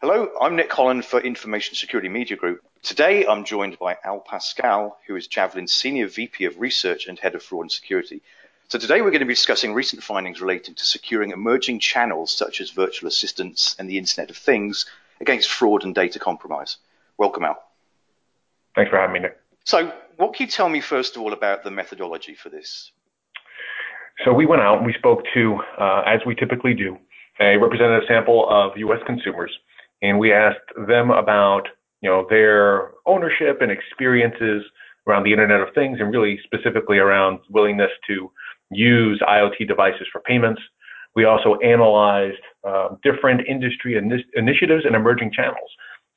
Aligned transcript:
Hello, 0.00 0.30
I'm 0.40 0.54
Nick 0.54 0.72
Holland 0.72 1.04
for 1.04 1.18
Information 1.18 1.74
Security 1.74 2.08
Media 2.08 2.36
Group. 2.36 2.62
Today 2.84 3.26
I'm 3.26 3.42
joined 3.44 3.80
by 3.80 3.96
Al 4.04 4.20
Pascual, 4.20 4.96
who 5.08 5.16
is 5.16 5.26
Javelin's 5.26 5.72
Senior 5.72 6.06
VP 6.06 6.44
of 6.44 6.60
Research 6.60 7.08
and 7.08 7.18
Head 7.18 7.34
of 7.34 7.42
Fraud 7.42 7.62
and 7.62 7.72
Security. 7.72 8.22
So 8.68 8.78
today 8.78 9.00
we're 9.00 9.10
going 9.10 9.22
to 9.22 9.26
be 9.26 9.34
discussing 9.34 9.74
recent 9.74 10.04
findings 10.04 10.40
relating 10.40 10.76
to 10.76 10.86
securing 10.86 11.32
emerging 11.32 11.80
channels 11.80 12.30
such 12.30 12.60
as 12.60 12.70
virtual 12.70 13.08
assistants 13.08 13.74
and 13.80 13.90
the 13.90 13.98
Internet 13.98 14.30
of 14.30 14.36
Things 14.36 14.86
against 15.20 15.50
fraud 15.50 15.82
and 15.82 15.96
data 15.96 16.20
compromise. 16.20 16.76
Welcome, 17.16 17.42
Al. 17.42 17.60
Thanks 18.76 18.90
for 18.90 18.98
having 18.98 19.14
me, 19.14 19.18
Nick. 19.18 19.36
So 19.64 19.92
what 20.16 20.32
can 20.32 20.46
you 20.46 20.50
tell 20.52 20.68
me 20.68 20.80
first 20.80 21.16
of 21.16 21.22
all 21.22 21.32
about 21.32 21.64
the 21.64 21.72
methodology 21.72 22.36
for 22.36 22.50
this? 22.50 22.92
So 24.24 24.32
we 24.32 24.46
went 24.46 24.62
out 24.62 24.76
and 24.76 24.86
we 24.86 24.92
spoke 24.92 25.24
to, 25.34 25.58
uh, 25.76 26.04
as 26.06 26.20
we 26.24 26.36
typically 26.36 26.74
do, 26.74 26.96
a 27.40 27.56
representative 27.56 28.04
sample 28.06 28.48
of 28.48 28.76
U.S. 28.76 29.00
consumers 29.04 29.50
and 30.02 30.18
we 30.18 30.32
asked 30.32 30.70
them 30.86 31.10
about 31.10 31.68
you 32.00 32.08
know 32.08 32.26
their 32.30 32.92
ownership 33.06 33.60
and 33.60 33.70
experiences 33.70 34.62
around 35.06 35.24
the 35.24 35.32
Internet 35.32 35.60
of 35.60 35.74
Things, 35.74 35.98
and 36.00 36.12
really 36.12 36.38
specifically 36.44 36.98
around 36.98 37.40
willingness 37.50 37.90
to 38.06 38.30
use 38.70 39.20
IoT 39.26 39.66
devices 39.66 40.06
for 40.12 40.20
payments. 40.20 40.60
We 41.14 41.24
also 41.24 41.56
analyzed 41.64 42.42
uh, 42.66 42.90
different 43.02 43.46
industry 43.48 43.96
in- 43.96 44.22
initiatives 44.34 44.84
and 44.84 44.94
emerging 44.94 45.32
channels. 45.32 45.70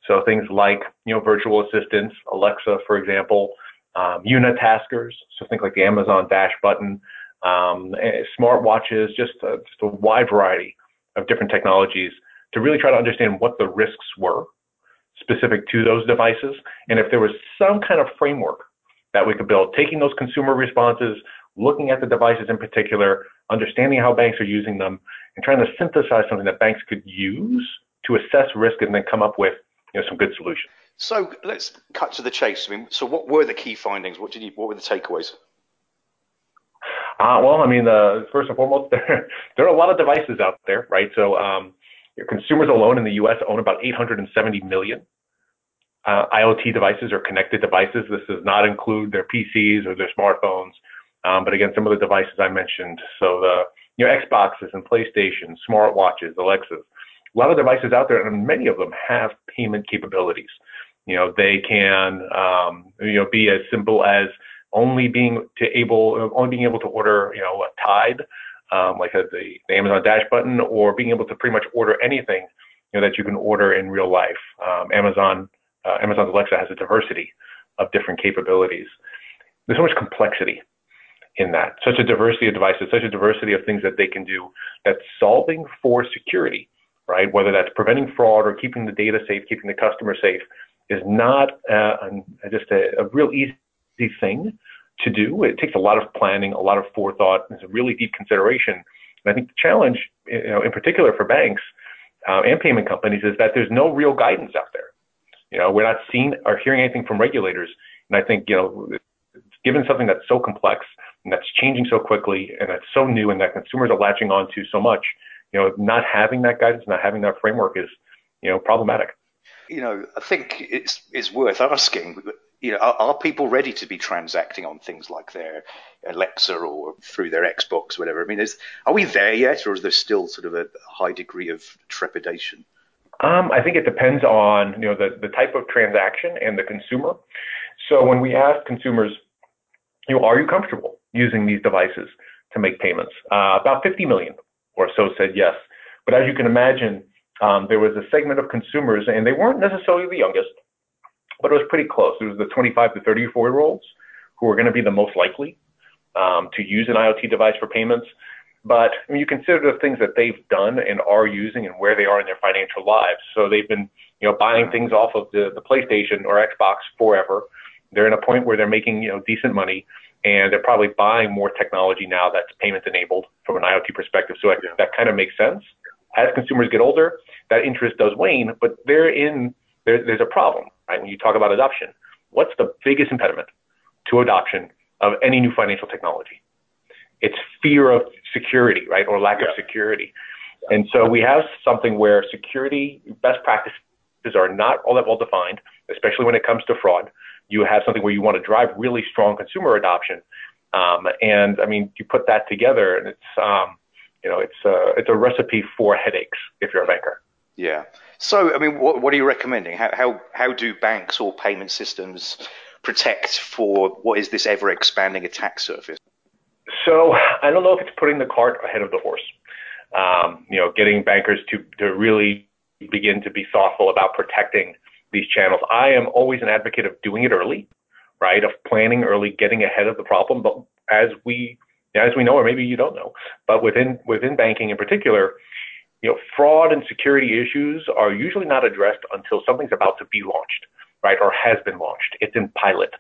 So 0.08 0.22
things 0.26 0.44
like 0.50 0.82
you 1.06 1.16
know 1.16 1.22
virtual 1.22 1.66
assistants, 1.66 2.16
Alexa, 2.32 2.78
for 2.86 2.98
example, 2.98 3.50
um, 3.96 4.24
unitaskers. 4.24 5.12
So 5.40 5.46
think 5.50 5.62
like 5.62 5.74
the 5.74 5.84
Amazon 5.84 6.28
Dash 6.30 6.52
button, 6.62 7.00
um, 7.44 7.96
eh, 8.02 8.24
smartwatches, 8.40 9.08
just 9.16 9.34
just 9.42 9.82
a 9.82 9.88
wide 9.88 10.30
variety 10.30 10.76
of 11.16 11.28
different 11.28 11.52
technologies 11.52 12.12
to 12.54 12.62
really 12.62 12.78
try 12.78 12.92
to 12.92 12.98
understand 12.98 13.40
what 13.40 13.58
the 13.58 13.68
risks 13.68 14.06
were 14.18 14.46
specific 15.20 15.68
to 15.70 15.84
those 15.84 16.06
devices, 16.08 16.56
and 16.90 17.00
if 17.00 17.08
there 17.12 17.20
was 17.20 17.32
some 17.58 17.80
kind 17.80 18.00
of 18.00 18.08
framework 18.18 18.60
that 19.14 19.26
we 19.26 19.34
could 19.34 19.48
build, 19.48 19.74
taking 19.78 20.00
those 20.00 20.14
consumer 20.18 20.56
responses, 20.56 21.18
looking 21.58 21.90
at 21.90 22.00
the 22.02 22.08
devices 22.08 22.46
in 22.50 22.58
particular, 22.58 23.26
understanding 23.50 24.00
how 24.00 24.14
banks 24.14 24.40
are 24.40 24.46
using 24.46 24.78
them, 24.78 25.00
and 25.36 25.44
trying 25.44 25.60
to 25.60 25.66
synthesize 25.78 26.24
something 26.30 26.46
that 26.46 26.60
banks 26.60 26.82
could 26.88 27.04
use 27.06 27.68
to 28.06 28.16
assess 28.16 28.48
risk 28.56 28.82
and 28.82 28.94
then 28.94 29.04
come 29.10 29.22
up 29.22 29.38
with 29.38 29.54
you 29.94 30.02
know, 30.02 30.08
some 30.08 30.18
good 30.18 30.34
solutions. 30.38 30.72
So 30.98 31.34
let's 31.44 31.74
cut 31.94 32.14
to 32.14 32.22
the 32.22 32.32
chase. 32.32 32.68
I 32.70 32.76
mean, 32.76 32.88
so 32.90 33.06
what 33.06 33.28
were 33.28 33.46
the 33.46 33.54
key 33.54 33.76
findings? 33.76 34.20
What 34.20 34.32
did 34.32 34.44
you? 34.44 34.52
What 34.56 34.68
were 34.68 34.76
the 34.76 34.82
takeaways? 34.82 35.32
Uh, 37.20 37.40
well, 37.44 37.62
I 37.62 37.68
mean, 37.68 37.88
uh, 37.88 38.22
first 38.32 38.50
and 38.50 38.56
foremost, 38.56 38.90
there, 38.92 39.28
there 39.56 39.66
are 39.66 39.74
a 39.74 39.78
lot 39.78 39.90
of 39.90 39.98
devices 39.98 40.40
out 40.40 40.60
there, 40.66 40.88
right? 40.90 41.10
So 41.16 41.36
um, 41.38 41.74
consumers 42.28 42.70
alone 42.70 42.98
in 42.98 43.04
the 43.04 43.14
U.S. 43.14 43.38
own 43.48 43.60
about 43.60 43.84
870 43.84 44.62
million 44.62 45.02
uh, 46.06 46.26
IoT 46.34 46.74
devices 46.74 47.12
or 47.12 47.20
connected 47.20 47.62
devices. 47.62 48.06
This 48.10 48.22
does 48.28 48.44
not 48.44 48.68
include 48.68 49.12
their 49.12 49.26
PCs 49.34 49.86
or 49.86 49.96
their 49.96 50.10
smartphones, 50.18 50.72
um, 51.24 51.44
but 51.46 51.54
again, 51.54 51.72
some 51.76 51.86
of 51.86 51.92
the 51.92 52.00
devices 52.00 52.34
I 52.40 52.50
mentioned. 52.50 53.00
So 53.20 53.42
the 53.42 53.64
you 53.98 54.06
know 54.06 54.12
Xboxes 54.12 54.70
and 54.74 54.84
PlayStation, 54.84 55.56
smartwatches, 55.70 56.36
Alexas, 56.38 56.80
a 57.36 57.40
lot 57.40 57.52
of 57.52 57.58
devices 57.58 57.94
out 57.94 58.08
there, 58.08 58.26
and 58.26 58.46
many 58.46 58.68
of 58.68 58.78
them 58.78 58.92
have 59.08 59.32
payment 59.56 59.88
capabilities. 59.90 60.50
You 61.06 61.16
know, 61.16 61.34
they 61.36 61.60
can 61.60 62.22
um, 62.36 62.94
you 63.00 63.14
know 63.14 63.28
be 63.32 63.50
as 63.50 63.62
simple 63.70 64.04
as 64.04 64.28
only 64.74 65.08
being 65.08 65.48
to 65.58 65.66
able 65.78 66.32
only 66.36 66.50
being 66.50 66.64
able 66.64 66.80
to 66.80 66.88
order 66.88 67.32
you 67.36 67.42
know 67.42 67.64
a 67.64 67.68
Tide 67.86 68.24
um, 68.72 68.98
like 69.00 69.12
the, 69.14 69.28
the 69.68 69.76
Amazon 69.76 70.04
Dash 70.04 70.24
button, 70.30 70.60
or 70.60 70.94
being 70.96 71.10
able 71.10 71.26
to 71.26 71.36
pretty 71.36 71.54
much 71.54 71.66
order 71.74 72.02
anything 72.02 72.48
you 72.94 73.00
know, 73.00 73.08
that 73.08 73.18
you 73.18 73.24
can 73.24 73.36
order 73.36 73.74
in 73.74 73.90
real 73.90 74.12
life. 74.12 74.42
Um, 74.66 74.88
Amazon 74.94 75.50
uh, 75.86 75.98
Amazon's 76.02 76.30
Alexa 76.30 76.58
has 76.58 76.68
a 76.70 76.76
diversity 76.76 77.32
of 77.80 77.92
different 77.92 78.22
capabilities. 78.22 78.88
There's 79.68 79.78
so 79.78 79.84
much 79.84 79.98
complexity 79.98 80.62
in 81.38 81.52
that, 81.54 81.76
such 81.84 81.98
a 81.98 82.04
diversity 82.04 82.48
of 82.48 82.54
devices, 82.54 82.88
such 82.92 83.04
a 83.04 83.10
diversity 83.10 83.54
of 83.54 83.62
things 83.66 83.82
that 83.84 83.98
they 83.98 84.08
can 84.08 84.24
do. 84.24 84.50
That's 84.86 85.00
solving 85.20 85.66
for 85.82 86.06
security, 86.14 86.70
right? 87.08 87.32
Whether 87.34 87.52
that's 87.52 87.70
preventing 87.76 88.12
fraud 88.16 88.46
or 88.46 88.54
keeping 88.54 88.86
the 88.86 88.92
data 88.92 89.20
safe, 89.28 89.44
keeping 89.48 89.68
the 89.68 89.74
customer 89.74 90.16
safe, 90.22 90.42
is 90.90 91.02
not 91.06 91.54
uh, 91.72 91.96
just 92.52 92.70
a, 92.72 92.92
a 93.00 93.08
real 93.14 93.32
easy 93.32 93.56
thing 94.20 94.58
to 95.04 95.10
do. 95.10 95.44
It 95.44 95.58
takes 95.58 95.76
a 95.76 95.80
lot 95.80 96.02
of 96.02 96.14
planning, 96.14 96.54
a 96.54 96.60
lot 96.60 96.78
of 96.78 96.86
forethought, 96.94 97.42
and 97.50 97.60
some 97.62 97.72
really 97.72 97.94
deep 97.94 98.14
consideration. 98.14 98.76
And 99.24 99.32
I 99.32 99.34
think 99.34 99.48
the 99.48 99.54
challenge, 99.58 100.00
you 100.28 100.48
know, 100.48 100.62
in 100.62 100.72
particular 100.72 101.14
for 101.14 101.26
banks 101.26 101.62
uh, 102.28 102.42
and 102.42 102.60
payment 102.60 102.88
companies, 102.88 103.22
is 103.24 103.38
that 103.38 103.52
there's 103.54 103.72
no 103.72 103.90
real 103.94 104.14
guidance 104.14 104.54
out 104.56 104.68
there. 104.74 104.90
You 105.52 105.60
know, 105.60 105.72
we're 105.72 105.84
not 105.84 105.98
seeing 106.12 106.36
or 106.46 106.58
hearing 106.58 106.82
anything 106.82 107.06
from 107.06 107.20
regulators. 107.20 107.70
And 108.10 108.22
I 108.22 108.26
think, 108.26 108.46
you 108.48 108.56
know, 108.56 108.90
given 109.64 109.84
something 109.88 110.08
that's 110.08 110.28
so 110.28 110.40
complex 110.40 110.86
and 111.24 111.32
that's 111.32 111.48
changing 111.56 111.86
so 111.90 112.00
quickly 112.00 112.52
and 112.60 112.70
that's 112.70 112.86
so 112.94 113.06
new 113.06 113.30
and 113.30 113.40
that 113.42 113.54
consumers 113.54 113.92
are 113.92 114.00
latching 114.00 114.32
on 114.32 114.48
to 114.56 114.64
so 114.72 114.82
much, 114.82 115.06
you 115.54 115.60
know, 115.60 115.72
not 115.78 116.04
having 116.12 116.42
that 116.44 116.60
guidance, 116.60 116.84
not 116.88 117.02
having 117.02 117.22
that 117.22 117.36
framework 117.40 117.78
is, 117.78 117.90
you 118.42 118.50
know, 118.50 118.60
problematic. 118.60 119.10
You 119.70 119.82
know, 119.82 120.06
I 120.18 120.20
think 120.22 120.68
it's 120.70 121.02
it's 121.14 121.32
worth 121.32 121.62
asking 121.62 122.22
you 122.62 122.72
know, 122.72 122.78
are, 122.78 122.94
are, 122.94 123.18
people 123.18 123.48
ready 123.48 123.74
to 123.74 123.88
be 123.88 123.98
transacting 123.98 124.66
on 124.66 124.80
things 124.80 125.10
like 125.10 125.32
their 125.32 125.64
Alexa 126.08 126.56
or 126.56 126.94
through 127.02 127.32
their 127.32 127.44
Xbox, 127.44 127.98
or 127.98 128.04
whatever? 128.04 128.24
I 128.24 128.26
mean, 128.26 128.40
is, 128.40 128.58
are 128.86 128.94
we 128.94 129.04
there 129.04 129.34
yet, 129.34 129.66
or 129.66 129.74
is 129.74 129.82
there 129.82 129.92
still 129.92 130.28
sort 130.28 130.46
of 130.46 130.54
a 130.54 130.68
high 130.88 131.12
degree 131.12 131.50
of 131.50 131.64
trepidation? 131.90 132.64
Um, 133.20 133.52
I 133.52 133.62
think 133.62 133.76
it 133.76 133.86
depends 133.86 134.24
on 134.24 134.74
you 134.74 134.88
know 134.88 134.96
the, 134.96 135.18
the 135.20 135.28
type 135.30 135.56
of 135.56 135.68
transaction 135.68 136.38
and 136.42 136.58
the 136.58 136.64
consumer. 136.64 137.16
So 137.90 138.06
when 138.06 138.22
we 138.22 138.36
ask 138.36 138.66
consumers, 138.66 139.12
you 140.08 140.16
know, 140.16 140.24
are 140.24 140.40
you 140.40 140.48
comfortable 140.48 141.00
using 141.14 141.46
these 141.46 141.62
devices 141.62 142.10
to 142.54 142.60
make 142.60 142.80
payments? 142.80 143.12
Uh, 143.32 143.58
about 143.60 143.84
50 143.84 144.06
million 144.06 144.36
or 144.76 144.90
so 144.96 145.10
said 145.18 145.32
yes. 145.36 145.56
But 146.06 146.16
as 146.16 146.28
you 146.28 146.34
can 146.34 146.46
imagine, 146.46 147.04
um, 147.42 147.66
there 147.70 147.80
was 147.80 147.96
a 147.96 148.08
segment 148.12 148.40
of 148.40 148.50
consumers, 148.50 149.08
and 149.08 149.26
they 149.26 149.34
weren't 149.34 149.60
necessarily 149.60 150.08
the 150.10 150.18
youngest, 150.18 150.50
but 151.42 151.52
it 151.52 151.56
was 151.56 151.66
pretty 151.70 151.88
close. 151.90 152.16
It 152.22 152.26
was 152.26 152.38
the 152.38 152.46
25 152.46 152.94
to 152.96 153.02
34 153.02 153.50
year 153.50 153.60
olds 153.60 153.84
who 154.40 154.48
are 154.50 154.56
going 154.56 154.66
to 154.66 154.72
be 154.72 154.82
the 154.82 154.92
most 154.92 155.16
likely 155.16 155.58
um, 156.16 156.50
to 156.56 156.64
use 156.64 156.88
an 156.90 156.96
IoT 156.96 157.30
device 157.30 157.54
for 157.60 157.68
payments. 157.68 158.08
But 158.64 158.92
I 159.08 159.12
mean, 159.12 159.20
you 159.20 159.26
consider 159.26 159.72
the 159.72 159.80
things 159.80 159.98
that 160.00 160.16
they've 160.16 160.48
done 160.50 160.78
and 160.80 161.02
are 161.02 161.26
using 161.26 161.66
and 161.66 161.76
where 161.80 161.96
they 161.96 162.06
are 162.06 162.20
in 162.20 162.26
their 162.26 162.38
financial 162.42 162.86
lives. 162.86 163.20
So 163.34 163.50
they've 163.50 163.68
been, 163.68 163.90
you 164.20 164.30
know, 164.30 164.38
buying 164.38 164.70
things 164.72 164.92
off 164.92 165.12
of 165.16 165.28
the, 165.32 165.50
the 165.54 165.62
PlayStation 165.62 166.26
or 166.26 166.36
Xbox 166.36 166.76
forever. 166.98 167.44
They're 167.92 168.08
in 168.08 168.14
a 168.14 168.22
point 168.22 168.46
where 168.46 168.56
they're 168.56 168.68
making, 168.68 169.02
you 169.02 169.10
know, 169.10 169.22
decent 169.26 169.56
money 169.56 169.86
and 170.24 170.54
they're 170.54 170.62
probably 170.62 170.90
buying 170.98 171.32
more 171.32 171.50
technology 171.50 172.06
now 172.06 172.30
that's 172.32 172.48
payment 172.60 172.84
enabled 172.86 173.26
from 173.46 173.58
an 173.58 173.64
IoT 173.64 173.96
perspective. 173.96 174.36
So 174.42 174.50
yeah. 174.50 174.58
that 174.78 174.90
kind 174.96 175.10
of 175.10 175.16
makes 175.16 175.36
sense. 175.36 175.64
As 176.16 176.28
consumers 176.36 176.70
get 176.70 176.82
older, 176.82 177.20
that 177.50 177.64
interest 177.64 177.98
does 177.98 178.16
wane, 178.16 178.54
but 178.60 178.76
they're 178.86 179.10
in, 179.10 179.56
there, 179.86 180.06
there's 180.06 180.22
a 180.22 180.26
problem 180.26 180.66
right? 180.88 181.02
When 181.02 181.10
you 181.10 181.18
talk 181.18 181.36
about 181.36 181.52
adoption, 181.52 181.90
what's 182.30 182.52
the 182.58 182.74
biggest 182.84 183.12
impediment 183.12 183.48
to 184.10 184.20
adoption 184.22 184.70
of 185.02 185.14
any 185.24 185.40
new 185.40 185.52
financial 185.54 185.88
technology? 185.88 186.42
It's 187.22 187.38
fear 187.62 187.92
of 187.92 188.04
security, 188.34 188.82
right? 188.90 189.08
Or 189.08 189.20
lack 189.20 189.40
yeah. 189.42 189.50
of 189.50 189.56
security. 189.56 190.14
And 190.70 190.88
so 190.94 191.08
we 191.08 191.22
have 191.22 191.44
something 191.66 191.98
where 191.98 192.24
security 192.30 193.02
best 193.22 193.40
practices 193.44 193.74
are 194.36 194.54
not 194.54 194.78
all 194.86 194.96
that 194.96 195.08
well 195.08 195.18
defined, 195.18 195.60
especially 195.92 196.26
when 196.26 196.36
it 196.36 196.44
comes 196.46 196.64
to 196.66 196.76
fraud. 196.82 197.10
You 197.50 197.66
have 197.66 197.82
something 197.86 198.04
where 198.04 198.14
you 198.14 198.22
want 198.22 198.38
to 198.38 198.44
drive 198.44 198.70
really 198.78 199.04
strong 199.12 199.36
consumer 199.36 199.76
adoption. 199.76 200.22
Um, 200.74 201.08
and 201.22 201.60
I 201.60 201.66
mean, 201.66 201.92
you 201.98 202.06
put 202.06 202.28
that 202.28 202.48
together 202.48 202.98
and 202.98 203.08
it's, 203.08 203.20
um, 203.42 203.78
you 204.24 204.30
know, 204.30 204.40
it's 204.40 204.54
a, 204.64 204.94
it's 204.98 205.10
a 205.10 205.16
recipe 205.16 205.64
for 205.76 205.96
headaches 205.96 206.38
if 206.62 206.72
you're 206.74 206.84
a 206.84 206.88
banker. 206.88 207.01
So, 208.24 208.54
I 208.54 208.60
mean, 208.60 208.80
what, 208.80 209.02
what 209.02 209.14
are 209.16 209.18
you 209.18 209.26
recommending? 209.26 209.76
How, 209.76 209.90
how, 209.94 210.22
how 210.34 210.54
do 210.54 210.76
banks 210.76 211.20
or 211.20 211.34
payment 211.34 211.72
systems 211.72 212.38
protect 212.84 213.40
for 213.40 213.90
what 214.04 214.20
is 214.20 214.30
this 214.30 214.46
ever 214.46 214.70
expanding 214.70 215.26
attack 215.26 215.60
surface? 215.60 215.98
So, 216.86 217.14
I 217.42 217.50
don't 217.50 217.64
know 217.64 217.76
if 217.76 217.82
it's 217.82 217.96
putting 217.98 218.20
the 218.20 218.28
cart 218.28 218.60
ahead 218.64 218.84
of 218.84 218.92
the 218.92 219.00
horse. 219.00 219.24
Um, 219.98 220.46
you 220.52 220.58
know, 220.58 220.72
getting 220.76 221.04
bankers 221.04 221.40
to, 221.50 221.66
to 221.80 221.96
really 221.96 222.48
begin 222.92 223.24
to 223.24 223.32
be 223.32 223.46
thoughtful 223.52 223.90
about 223.90 224.14
protecting 224.14 224.76
these 225.12 225.28
channels. 225.28 225.62
I 225.72 225.90
am 225.90 226.08
always 226.14 226.44
an 226.44 226.48
advocate 226.48 226.86
of 226.86 227.02
doing 227.02 227.24
it 227.24 227.32
early, 227.32 227.68
right? 228.22 228.44
Of 228.44 228.52
planning 228.68 229.04
early, 229.04 229.36
getting 229.38 229.64
ahead 229.64 229.88
of 229.88 229.98
the 229.98 230.04
problem. 230.04 230.44
But 230.44 230.62
as 230.92 231.10
we, 231.26 231.58
as 231.96 232.12
we 232.16 232.24
know, 232.24 232.36
or 232.36 232.46
maybe 232.46 232.64
you 232.64 232.78
don't 232.78 232.94
know, 232.96 233.14
but 233.48 233.64
within 233.64 234.00
within 234.06 234.36
banking 234.36 234.70
in 234.70 234.78
particular, 234.78 235.34
you 236.02 236.10
know, 236.10 236.18
fraud 236.36 236.74
and 236.74 236.84
security 236.88 237.40
issues 237.40 237.88
are 237.96 238.14
usually 238.14 238.46
not 238.46 238.66
addressed 238.66 239.02
until 239.14 239.42
something's 239.46 239.72
about 239.72 239.98
to 240.00 240.06
be 240.06 240.24
launched, 240.24 240.66
right, 241.04 241.18
or 241.22 241.32
has 241.32 241.58
been 241.64 241.78
launched. 241.78 242.18
It's 242.22 242.36
in 242.36 242.50
pilot. 242.50 242.92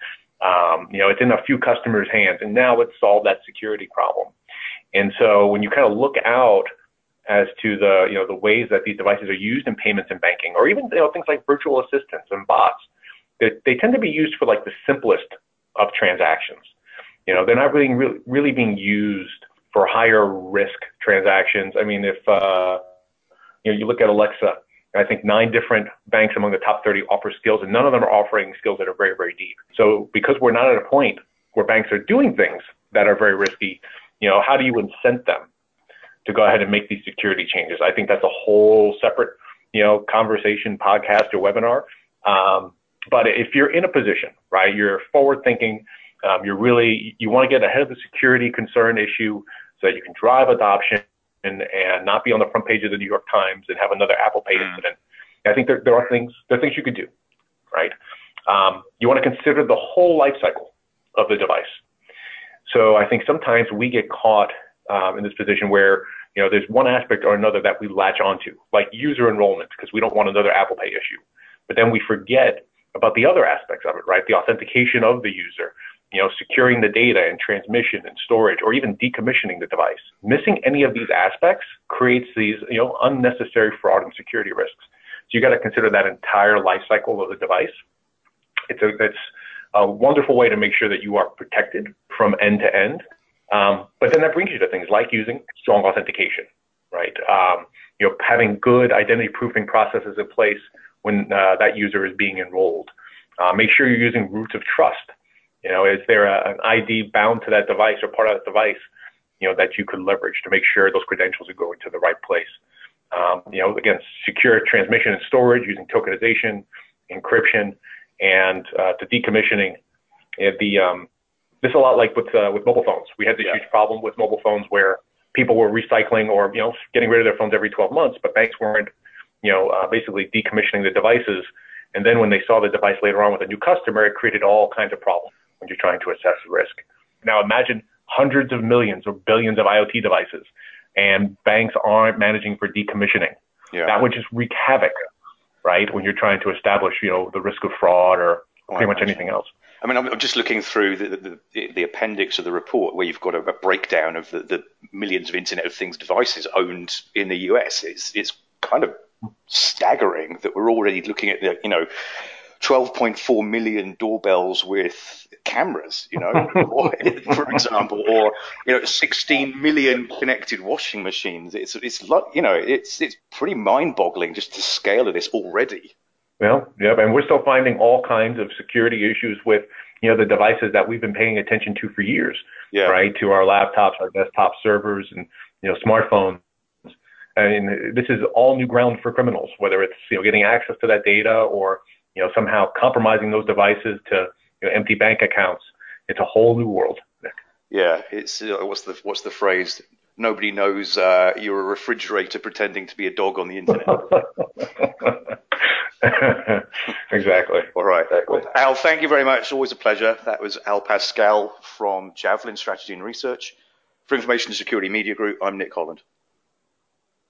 Um, 0.42 0.88
you 0.92 1.00
know, 1.00 1.10
it's 1.10 1.22
in 1.22 1.32
a 1.32 1.44
few 1.46 1.58
customers' 1.58 2.08
hands, 2.12 2.40
and 2.42 2.54
now 2.54 2.78
let's 2.78 2.92
solve 3.00 3.24
that 3.26 3.40
security 3.46 3.88
problem. 3.94 4.28
And 4.94 5.14
so 5.20 5.48
when 5.48 5.64
you 5.64 5.70
kind 5.70 5.90
of 5.90 5.98
look 5.98 6.16
out 6.26 6.66
as 7.30 7.48
to 7.62 7.78
the 7.78 8.08
you 8.10 8.16
know 8.16 8.26
the 8.26 8.36
ways 8.36 8.68
that 8.72 8.82
these 8.84 8.98
devices 8.98 9.30
are 9.30 9.34
used 9.34 9.68
in 9.68 9.76
payments 9.76 10.10
and 10.12 10.20
banking, 10.22 10.54
or 10.56 10.68
even 10.68 10.90
you 10.92 10.98
know 10.98 11.12
things 11.12 11.26
like 11.28 11.46
virtual 11.46 11.80
assistants 11.80 12.28
and 12.32 12.46
bots. 12.48 12.82
They, 13.40 13.52
they 13.66 13.76
tend 13.76 13.94
to 13.94 14.00
be 14.00 14.10
used 14.10 14.36
for 14.38 14.46
like 14.46 14.66
the 14.66 14.72
simplest 14.86 15.28
of 15.78 15.90
transactions. 15.98 16.62
You 17.28 17.34
know, 17.34 17.46
they're 17.46 17.56
not 17.56 17.74
really 17.74 17.94
really, 17.94 18.20
really 18.26 18.52
being 18.52 18.78
used 18.78 19.46
for 19.72 19.88
higher 19.88 20.26
risk 20.28 20.78
transactions. 21.02 21.74
I 21.80 21.84
mean, 21.84 22.04
if 22.04 22.18
uh, 22.28 22.80
you 23.64 23.72
know 23.72 23.78
you 23.78 23.86
look 23.86 24.02
at 24.02 24.10
Alexa, 24.10 24.54
I 24.96 25.04
think 25.04 25.24
nine 25.24 25.52
different 25.52 25.88
banks 26.08 26.36
among 26.36 26.52
the 26.52 26.58
top 26.58 26.84
30 26.84 27.04
offer 27.04 27.32
skills, 27.38 27.62
and 27.64 27.72
none 27.72 27.86
of 27.86 27.92
them 27.92 28.04
are 28.04 28.12
offering 28.12 28.54
skills 28.58 28.78
that 28.80 28.88
are 28.88 28.96
very 28.96 29.16
very 29.16 29.34
deep. 29.36 29.56
So 29.76 30.10
because 30.14 30.36
we're 30.42 30.52
not 30.52 30.70
at 30.70 30.78
a 30.78 30.86
point 30.90 31.20
where 31.54 31.66
banks 31.66 31.92
are 31.92 32.00
doing 32.00 32.36
things 32.36 32.62
that 32.94 33.08
are 33.08 33.16
very 33.16 33.36
risky, 33.36 33.82
you 34.20 34.30
know, 34.30 34.42
how 34.46 34.58
do 34.58 34.64
you 34.64 34.74
incent 34.74 35.26
them 35.26 35.50
to 36.26 36.34
go 36.34 36.46
ahead 36.46 36.62
and 36.62 36.72
make 36.72 36.88
these 36.90 37.04
security 37.04 37.46
changes? 37.52 37.80
I 37.84 37.92
think 37.92 38.08
that's 38.08 38.24
a 38.24 38.30
whole 38.30 38.96
separate, 39.02 39.32
you 39.74 39.84
know, 39.84 40.06
conversation, 40.10 40.78
podcast, 40.78 41.34
or 41.34 41.40
webinar. 41.40 41.84
Um, 42.30 42.74
but 43.10 43.28
if 43.28 43.56
you're 43.56 43.72
in 43.72 43.84
a 43.84 43.88
position, 43.88 44.30
right, 44.52 44.74
you're 44.74 45.02
forward 45.12 45.40
thinking, 45.44 45.84
um, 46.28 46.46
you're 46.46 46.58
really, 46.58 47.16
you 47.18 47.30
want 47.30 47.50
to 47.50 47.54
get 47.54 47.66
ahead 47.66 47.82
of 47.82 47.90
the 47.90 47.96
security 48.04 48.52
concern 48.52 48.98
issue 48.98 49.42
so 49.80 49.88
that 49.88 49.96
you 49.96 50.02
can 50.04 50.14
drive 50.20 50.50
adoption 50.50 51.02
and, 51.44 51.62
and 51.62 52.06
not 52.06 52.24
be 52.24 52.32
on 52.32 52.40
the 52.40 52.50
front 52.52 52.66
page 52.66 52.84
of 52.84 52.92
the 52.92 52.98
New 52.98 53.06
York 53.06 53.26
Times 53.32 53.66
and 53.70 53.78
have 53.80 53.92
another 53.92 54.16
Apple 54.24 54.42
Pay 54.42 54.56
mm. 54.56 54.70
incident. 54.70 54.96
I 55.46 55.54
think 55.54 55.68
there, 55.68 55.82
there 55.84 55.96
are 55.96 56.08
things, 56.10 56.32
there 56.50 56.58
are 56.58 56.62
things 56.62 56.78
you 56.78 56.84
could 56.84 56.96
do, 56.96 57.08
right? 57.74 57.92
Um, 58.48 58.84
you 59.00 59.08
want 59.08 59.24
to 59.24 59.30
consider 59.30 59.66
the 59.66 59.76
whole 59.76 60.18
life 60.18 60.36
cycle 60.40 60.74
of 61.16 61.28
the 61.30 61.36
device. 61.38 61.66
So 62.74 62.96
I 62.96 63.06
think 63.06 63.24
sometimes 63.26 63.68
we 63.72 63.90
get 63.90 64.10
caught 64.10 64.52
um, 64.90 65.18
in 65.18 65.24
this 65.24 65.34
position 65.34 65.70
where 65.70 66.04
you 66.36 66.44
know 66.44 66.50
there's 66.50 66.68
one 66.70 66.88
aspect 66.88 67.26
or 67.26 67.36
another 67.36 67.62
that 67.62 67.82
we 67.82 67.88
latch 67.88 68.20
onto, 68.20 68.56
like 68.72 68.88
user 68.92 69.30
enrollment, 69.30 69.70
because 69.76 69.92
we 69.92 70.00
don't 70.00 70.16
want 70.16 70.30
another 70.30 70.52
Apple 70.52 70.76
Pay 70.76 70.88
issue. 70.88 71.20
But 71.68 71.76
then 71.76 71.92
we 71.92 72.02
forget 72.08 72.66
about 72.96 73.16
the 73.16 73.26
other 73.26 73.46
aspects 73.46 73.86
of 73.88 73.96
it, 73.96 74.04
right? 74.08 74.24
The 74.28 74.34
authentication 74.34 75.04
of 75.04 75.22
the 75.22 75.30
user, 75.30 75.74
you 76.12 76.22
know, 76.22 76.30
securing 76.38 76.82
the 76.82 76.90
data 76.90 77.26
and 77.30 77.40
transmission 77.40 78.02
and 78.06 78.18
storage, 78.24 78.60
or 78.64 78.74
even 78.74 78.98
decommissioning 78.98 79.60
the 79.60 79.68
device. 79.68 80.04
Missing 80.24 80.60
any 80.66 80.84
of 80.84 80.94
these 80.94 81.08
aspects 81.16 81.66
creates 81.88 82.28
these, 82.36 82.58
you 82.70 82.78
know, 82.78 82.98
unnecessary 83.02 83.72
fraud 83.82 84.04
and 84.04 84.14
security 84.16 84.52
risks. 84.52 84.84
So 85.30 85.38
you 85.38 85.42
got 85.42 85.50
to 85.50 85.60
consider 85.60 85.90
that 85.90 86.06
entire 86.06 86.62
life 86.64 86.82
cycle 86.88 87.22
of 87.22 87.30
the 87.30 87.38
device. 87.38 87.72
It's 88.70 88.82
a, 88.82 88.90
it's 89.00 89.18
a 89.74 89.90
wonderful 89.90 90.36
way 90.36 90.50
to 90.50 90.58
make 90.58 90.74
sure 90.74 90.90
that 90.90 91.02
you 91.02 91.16
are 91.16 91.30
protected 91.30 91.94
from 92.16 92.36
end 92.42 92.60
to 92.60 92.76
end. 92.76 93.04
Um, 93.54 93.88
but 94.00 94.12
then 94.12 94.22
that 94.22 94.34
brings 94.34 94.50
you 94.52 94.60
to 94.60 94.68
things 94.68 94.88
like 94.90 95.10
using 95.12 95.42
strong 95.62 95.84
authentication, 95.84 96.46
right? 96.92 97.16
Um, 97.30 97.66
you 98.00 98.08
know, 98.08 98.16
having 98.20 98.60
good 98.60 98.92
identity 98.92 99.30
proofing 99.30 99.68
processes 99.68 100.16
in 100.18 100.28
place 100.28 100.60
when 101.04 101.32
uh, 101.32 101.56
that 101.60 101.78
user 101.78 102.06
is 102.06 102.16
being 102.18 102.40
enrolled. 102.40 102.90
Uh, 103.40 103.54
make 103.54 103.70
sure 103.70 103.88
you're 103.88 103.98
using 103.98 104.32
roots 104.32 104.56
of 104.56 104.62
trust. 104.64 104.98
You 105.64 105.72
know, 105.72 105.86
is 105.86 106.00
there 106.08 106.26
a, 106.26 106.52
an 106.52 106.58
ID 106.64 107.12
bound 107.14 107.42
to 107.46 107.52
that 107.52 107.68
device 107.68 107.98
or 108.02 108.10
part 108.10 108.30
of 108.30 108.38
that 108.38 108.46
device, 108.46 108.82
you 109.40 109.48
know, 109.48 109.56
that 109.56 109.78
you 109.78 109.86
could 109.86 110.02
leverage 110.02 110.42
to 110.44 110.50
make 110.50 110.64
sure 110.74 110.92
those 110.92 111.04
credentials 111.08 111.50
are 111.50 111.54
going 111.54 111.80
to 111.84 111.90
the 111.90 112.00
right 112.00 112.20
place? 112.26 112.50
Um, 113.12 113.42
you 113.52 113.60
know, 113.60 113.78
again, 113.78 114.00
secure 114.26 114.62
transmission 114.66 115.14
and 115.14 115.22
storage 115.28 115.68
using 115.68 115.86
tokenization, 115.88 116.64
encryption, 117.12 117.76
and 118.20 118.66
uh, 118.80 118.94
to 118.94 119.06
decommissioning. 119.06 119.76
The 120.38 120.80
um, 120.80 121.08
this 121.62 121.70
is 121.70 121.76
a 121.76 121.80
lot 121.80 121.98
like 121.98 122.16
with 122.16 122.34
uh, 122.34 122.50
with 122.54 122.66
mobile 122.66 122.84
phones. 122.84 123.08
We 123.20 123.26
had 123.26 123.38
this 123.38 123.46
yeah. 123.46 123.60
huge 123.60 123.70
problem 123.70 124.02
with 124.02 124.18
mobile 124.18 124.40
phones 124.44 124.66
where 124.70 124.98
people 125.34 125.58
were 125.58 125.70
recycling 125.70 126.30
or 126.30 126.50
you 126.56 126.62
know 126.62 126.74
getting 126.94 127.10
rid 127.10 127.20
of 127.20 127.26
their 127.26 127.38
phones 127.38 127.54
every 127.54 127.70
12 127.70 127.92
months, 127.92 128.18
but 128.24 128.34
banks 128.34 128.56
weren't 128.60 128.90
you 129.44 129.52
know 129.52 129.70
uh, 129.70 129.88
basically 129.88 130.30
decommissioning 130.34 130.84
the 130.84 130.92
devices. 130.92 131.44
And 131.94 132.06
then 132.06 132.20
when 132.20 132.30
they 132.30 132.42
saw 132.48 132.62
the 132.62 132.70
device 132.70 132.96
later 133.04 133.22
on 133.22 133.34
with 133.34 133.42
a 133.42 133.48
new 133.48 133.58
customer, 133.58 134.06
it 134.06 134.16
created 134.16 134.42
all 134.42 134.70
kinds 134.74 134.94
of 134.94 135.02
problems 135.02 135.36
when 135.62 135.70
you're 135.70 135.78
trying 135.80 136.00
to 136.02 136.10
assess 136.12 136.36
the 136.46 136.52
risk. 136.52 136.76
Now 137.24 137.42
imagine 137.42 137.84
hundreds 138.06 138.52
of 138.52 138.64
millions 138.64 139.08
or 139.08 139.14
billions 139.14 139.58
of 139.58 139.66
IoT 139.66 140.04
devices, 140.04 140.46
and 140.98 141.38
banks 141.46 141.76
aren't 141.84 142.20
managing 142.20 142.58
for 142.58 142.68
decommissioning. 142.68 143.36
Yeah. 143.72 143.86
That 143.86 144.02
would 144.02 144.12
just 144.12 144.28
wreak 144.34 144.52
havoc 144.54 144.92
right? 145.64 145.94
When 145.94 146.04
you're 146.04 146.14
trying 146.14 146.40
to 146.42 146.50
establish, 146.50 146.96
you 147.02 147.10
know, 147.10 147.30
the 147.34 147.42
risk 147.42 147.64
of 147.64 147.72
fraud 147.80 148.20
or 148.20 148.44
oh, 148.70 148.76
pretty 148.76 148.88
much 148.88 149.02
anything 149.02 149.30
else. 149.30 149.48
I 149.84 149.88
mean, 149.88 149.98
I'm 149.98 150.20
just 150.20 150.36
looking 150.36 150.62
through 150.62 150.98
the, 150.98 151.40
the, 151.54 151.72
the 151.74 151.84
appendix 151.84 152.38
of 152.38 152.46
the 152.46 152.52
report 152.52 152.96
where 152.96 153.08
you've 153.08 153.20
got 153.20 153.34
a, 153.34 153.40
a 153.40 153.54
breakdown 153.54 154.16
of 154.16 154.30
the, 154.30 154.40
the, 154.42 154.64
millions 154.92 155.30
of 155.30 155.36
Internet 155.36 155.66
of 155.66 155.74
Things 155.74 155.98
devices 155.98 156.46
owned 156.56 157.02
in 157.16 157.30
the 157.30 157.38
US. 157.38 157.84
It's, 157.84 158.16
it's 158.16 158.34
kind 158.62 158.84
of 158.84 158.94
staggering 159.48 160.38
that 160.44 160.56
we're 160.56 160.72
already 160.72 161.02
looking 161.02 161.30
at 161.30 161.42
the, 161.42 161.58
you 161.64 161.70
know, 161.70 161.88
12.4 162.62 163.48
million 163.48 163.96
doorbells 164.00 164.64
with 164.64 165.28
cameras, 165.44 166.08
you 166.12 166.20
know, 166.20 166.32
or, 166.70 166.94
for 167.34 167.50
example, 167.52 168.04
or 168.08 168.34
you 168.68 168.80
know, 168.80 168.86
16 168.86 169.60
million 169.62 170.08
connected 170.20 170.62
washing 170.62 171.04
machines. 171.04 171.56
It's 171.56 171.76
it's 171.76 172.08
like 172.08 172.24
you 172.34 172.42
know, 172.42 172.54
it's 172.54 173.02
it's 173.02 173.16
pretty 173.32 173.56
mind-boggling 173.56 174.34
just 174.34 174.56
the 174.56 174.62
scale 174.62 175.08
of 175.08 175.14
this 175.14 175.28
already. 175.30 175.96
Well, 176.40 176.74
yeah, 176.80 176.96
and 176.98 177.14
we're 177.14 177.24
still 177.24 177.44
finding 177.44 177.78
all 177.78 178.04
kinds 178.04 178.40
of 178.40 178.52
security 178.58 179.10
issues 179.10 179.40
with 179.46 179.64
you 180.02 180.10
know 180.10 180.18
the 180.18 180.26
devices 180.26 180.72
that 180.74 180.88
we've 180.88 181.02
been 181.02 181.14
paying 181.14 181.38
attention 181.38 181.76
to 181.82 181.90
for 181.90 182.02
years, 182.02 182.38
yeah. 182.72 182.84
right? 182.84 183.14
To 183.20 183.32
our 183.32 183.44
laptops, 183.44 183.94
our 184.00 184.10
desktop 184.10 184.54
servers, 184.64 185.08
and 185.16 185.28
you 185.62 185.72
know 185.72 185.78
smartphones. 185.86 186.40
And 187.38 187.96
this 187.96 188.06
is 188.10 188.20
all 188.36 188.58
new 188.58 188.68
ground 188.68 189.00
for 189.02 189.14
criminals, 189.14 189.50
whether 189.58 189.82
it's 189.82 189.94
you 190.10 190.18
know 190.18 190.24
getting 190.24 190.44
access 190.44 190.76
to 190.82 190.88
that 190.88 191.04
data 191.06 191.32
or 191.32 191.82
you 192.16 192.24
know 192.24 192.30
somehow 192.36 192.68
compromising 192.80 193.32
those 193.32 193.46
devices 193.46 194.00
to 194.10 194.28
you 194.62 194.70
know, 194.70 194.76
empty 194.76 194.96
bank 194.96 195.20
accounts. 195.22 195.64
It's 196.08 196.20
a 196.20 196.26
whole 196.26 196.58
new 196.58 196.68
world. 196.68 197.00
Nick. 197.24 197.34
Yeah, 197.70 198.02
it's 198.12 198.42
uh, 198.42 198.58
what's 198.62 198.82
the 198.82 199.00
what's 199.04 199.22
the 199.22 199.32
phrase? 199.32 199.82
Nobody 200.18 200.52
knows 200.52 200.98
uh, 200.98 201.34
you're 201.40 201.62
a 201.62 201.64
refrigerator 201.64 202.38
pretending 202.38 202.88
to 202.88 202.98
be 202.98 203.08
a 203.08 203.14
dog 203.14 203.40
on 203.40 203.48
the 203.48 203.58
internet. 203.58 203.88
exactly. 207.12 207.62
All 207.76 207.84
right. 207.84 208.06
Exactly. 208.06 208.40
Well, 208.40 208.52
Al, 208.56 208.76
thank 208.76 209.02
you 209.02 209.08
very 209.08 209.24
much. 209.24 209.52
Always 209.52 209.72
a 209.72 209.76
pleasure. 209.76 210.18
That 210.26 210.42
was 210.42 210.58
Al 210.66 210.82
Pascual 210.82 211.54
from 211.62 212.14
Javelin 212.16 212.58
Strategy 212.58 212.94
and 212.94 213.04
Research. 213.04 213.56
For 214.08 214.16
Information 214.16 214.54
Security 214.54 214.90
Media 214.90 215.16
Group, 215.16 215.38
I'm 215.42 215.58
Nick 215.58 215.74
Holland. 215.74 216.02